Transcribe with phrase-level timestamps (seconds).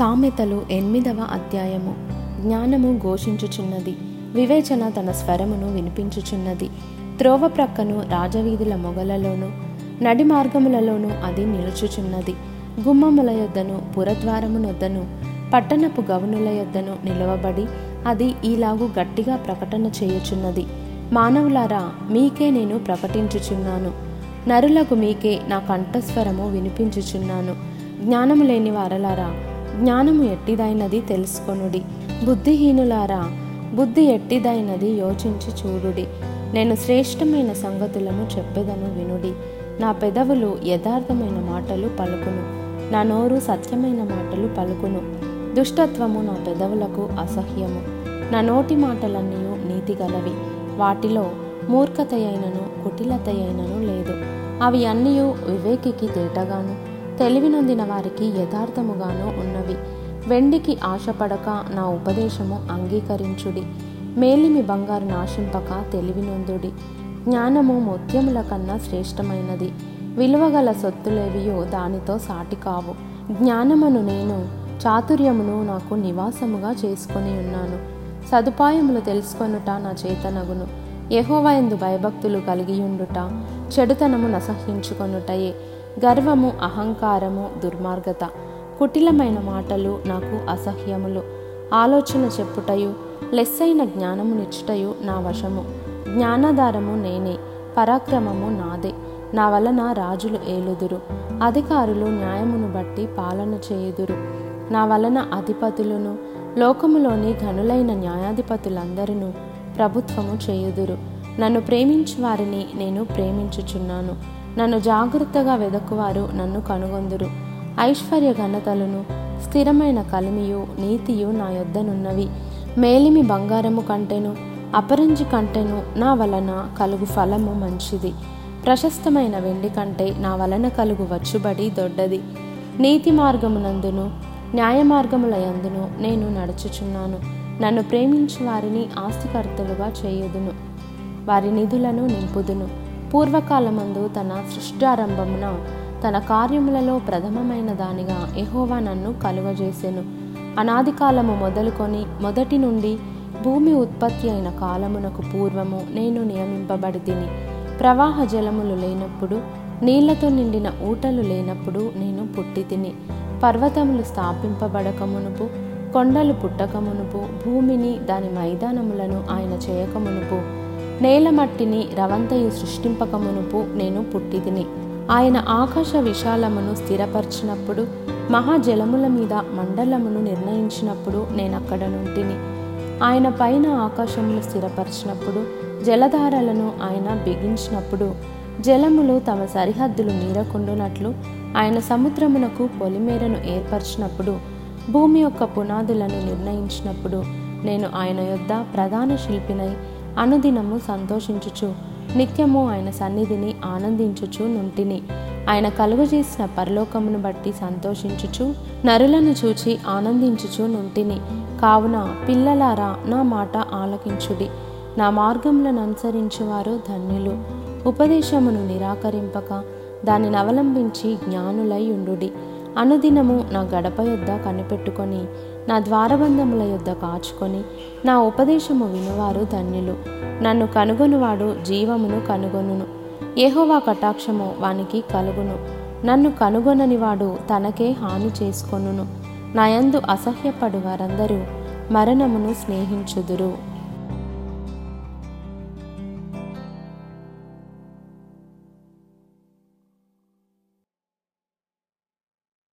[0.00, 1.94] సామెతలు ఎనిమిదవ అధ్యాయము.
[2.42, 3.96] జ్ఞానము ఘోషించుచున్నది.
[4.32, 6.68] వివేచన తన స్వరమును వినిపించుచున్నది.
[7.18, 9.52] త్రోవ ప్రక్కను రాజవీధుల మొగలలోను
[10.04, 12.34] నడి మార్గములలోనూ అది నిలుచుచున్నది.
[12.88, 15.04] గుమ్మముల యొద్దను పురద్వారమునొద్దను
[15.54, 17.66] పట్టణపు గవనుల యొద్దను నిలవబడి
[18.06, 20.66] అది ఈలాగు గట్టిగా ప్రకటన చేయుచున్నది.
[21.12, 23.92] మానవులారా మీకే నేను ప్రకటించుచున్నాను.
[24.48, 27.54] నరులకు మీకే నా కంఠస్వరము వినిపించుచున్నాను.
[28.02, 29.34] జ్ఞానము లేని వారలారా
[29.78, 31.82] జ్ఞానము ఎట్టిదైనది తెలుసుకొనుడి.
[32.24, 33.30] బుద్ధిహీనులారా
[33.74, 36.06] బుద్ధి ఎట్టిదైనది యోచించి చూడుడి.
[36.54, 39.32] నేను శ్రేష్టమైన సంగతులను చెప్పేదను వినుడి.
[39.80, 42.60] నా పెదవులు యథార్థమైన మాటలు పలుకును.
[42.92, 45.30] నా నోరు సత్యమైన మాటలు పలుకును.
[45.54, 47.82] దుష్టత్వము నా పెదవులకు అసహ్యము.
[48.32, 50.34] నా నోటి మాటలన్నీ నీతిగలవి
[50.76, 51.30] వాటిలో
[51.68, 54.14] మూర్ఖతయైనను కుటిలతయైనను లేదు.
[54.64, 56.89] అవి అన్నీ వివేకికి తేటగాను.
[57.20, 59.74] తెలివినొందిన వారికి యథార్థముగాను ఉన్నవి.
[60.28, 63.62] వెండికి ఆశపడక నా ఉపదేశము అంగీకరించుడి.
[64.20, 66.70] మేలిమి బంగారు నాశింపక తెలివినందుడి.
[67.30, 69.72] జ్ఞానము ముత్యముల కన్నా శ్రేష్టమైనది.
[70.02, 72.94] విలువగల సొత్తులేవియో దానితో సాటి కావు.
[73.32, 74.48] జ్ఞానమును నేను
[74.86, 77.78] చాతుర్యమును నాకు నివాసముగా చేసుకొని ఉన్నాను.
[78.28, 80.66] సదుపాయములు తెలుసుకొనుట నా చేతనగును
[81.12, 83.42] యహోవయందు భయభక్తులు కలిగియుండుట
[83.78, 85.54] చెడుతనము నసహించుకొనుటయే.
[86.04, 88.28] గర్వము అహంకారము దుర్మార్గత
[88.78, 91.22] కుటిలమైన మాటలు నాకు అసహ్యములు.
[91.74, 92.94] ఆలోచన చెప్పుటయు
[93.32, 95.64] లెస్సైన జ్ఞానము నిచ్చుటయు నా వశము.
[96.14, 97.36] జ్ఞానాధారము నేనే
[97.76, 98.92] పరాక్రమము నాదే.
[99.34, 101.00] నా వలన రాజులు ఏలుదురు.
[101.42, 104.14] అధికారులు న్యాయమును బట్టి పాలన చేయుదురు.
[104.72, 106.18] నా వలన అధిపతులను
[106.58, 109.32] లోకములోని ఘనులైన న్యాయాధిపతులందరిను
[109.76, 110.98] ప్రభుత్వము చేయుదురు.
[111.40, 114.39] నన్ను ప్రేమించు వారిని నేను ప్రేమించుచున్నాను.
[114.58, 117.26] నన్ను జాగ్రత్తగా వెదకువారు నన్ను కనుగొందురు.
[117.80, 119.04] ఐశ్వర్య ఘనతలను
[119.42, 122.28] స్థిరమైన కలిమియు నీతియు నా యొద్దనున్నవి.
[122.78, 124.36] మేలిమి బంగారము కంటేను
[124.74, 128.12] అపరంజి కంటెను నా వలన కలుగు ఫలము మంచిది.
[128.64, 132.20] ప్రశస్తమైన వెండి కంటే నా వలన కలుగు వచ్చుబడి దొడ్డది.
[132.80, 134.10] నీతి మార్గమునందును
[134.54, 135.34] న్యాయ మార్గముల
[135.98, 137.40] నేను నడుచుచున్నాను.
[137.62, 140.50] నన్ను ప్రేమించు వారిని ఆస్తికర్తలుగా చేయుదును.
[141.24, 142.89] వారి నిధులను నింపుదును.
[143.12, 145.46] పూర్వకాలమందు తన సృష్టారంభమున
[146.04, 150.02] తన కార్యములలో ప్రథమమైన దానిగా ఎహోవా నన్ను కలుగజేసెను
[150.58, 152.92] అనాది కాలము మొదలుకొని మొదటి నుండి
[153.42, 157.28] భూమి ఉత్పత్తి అయిన కాలమునకు పూర్వము నేను నియమింపబడి తిని
[157.80, 159.36] ప్రవాహ జలములు లేనప్పుడు
[159.82, 162.92] నీళ్ళతో నిండిన ఊటలు లేనప్పుడు నేను పుట్టి తిని
[163.42, 165.44] పర్వతములు స్థాపింపబడకమునుపు
[165.92, 170.38] కొండలు పుట్టకమునుపు భూమిని దాని మైదానములను ఆయన చేయకమునుపు.
[171.00, 174.64] నేల మట్టిని రవంతయు సృష్టింపకమునుపు నేను పుట్టిదిని
[175.10, 177.86] ఆయన ఆకాశ విశాలమును స్థిరపరిచినప్పుడు
[178.30, 182.36] మహాజలముల మీద మండలమును నిర్ణయించినప్పుడు నేనక్కడ నుంటిని.
[183.04, 185.40] ఆయన పైన ఆకాశములు స్థిరపరిచినప్పుడు
[185.84, 188.14] జలధారలను ఆయన బిగించినప్పుడు
[188.60, 191.14] జలములు తమ సరిహద్దులు మీరకుండునట్లు
[191.56, 194.34] ఆయన సముద్రమునకు పొలిమేరను ఏర్పరిచినప్పుడు
[194.90, 197.22] భూమి యొక్క పునాదులను నిర్ణయించినప్పుడు
[197.66, 199.72] నేను ఆయన యొద్ద ప్రధాన శిల్పినై
[200.18, 201.74] అనుదినము సంతోషించుచు
[202.16, 205.02] నిత్యము ఆయన సన్నిధిని ఆనందించుచు నుంటిని.
[205.50, 208.54] ఆయన కలుగజేసిన పరలోకమును బట్టి సంతోషించుచు
[208.86, 211.20] నరులను చూచి ఆనందించుచు నుంటిని.
[211.62, 214.48] కావున పిల్లలారా నా మాట ఆలకించుడి.
[214.98, 217.60] నా మార్గములను అనుసరించువారు ధన్యులు.
[217.88, 219.62] ఉపదేశమును నిరాకరింపక
[220.04, 222.30] దానిని అవలంబించి జ్ఞానులై ఉండుడి.
[222.78, 225.24] అనుదినము నా గడప యొద్ద కనిపెట్టుకొని
[225.68, 227.62] నా ద్వారబంధముల యొద్ద కాచుకొని
[228.04, 229.96] నా ఉపదేశము వినువారు ధన్యులు.
[230.42, 232.86] నన్ను కనుగొనువాడు జీవమును కనుగొనును.
[233.38, 235.58] ఏహోవా కటాక్షము వానికి కలుగును.
[236.06, 239.06] నన్ను కనుగొనని వాడు తనకే హాని చేసుకొనును.
[239.54, 241.42] నాయందు అసహ్యపడు వారందరూ
[241.90, 243.69] మరణమును స్నేహించుదురు.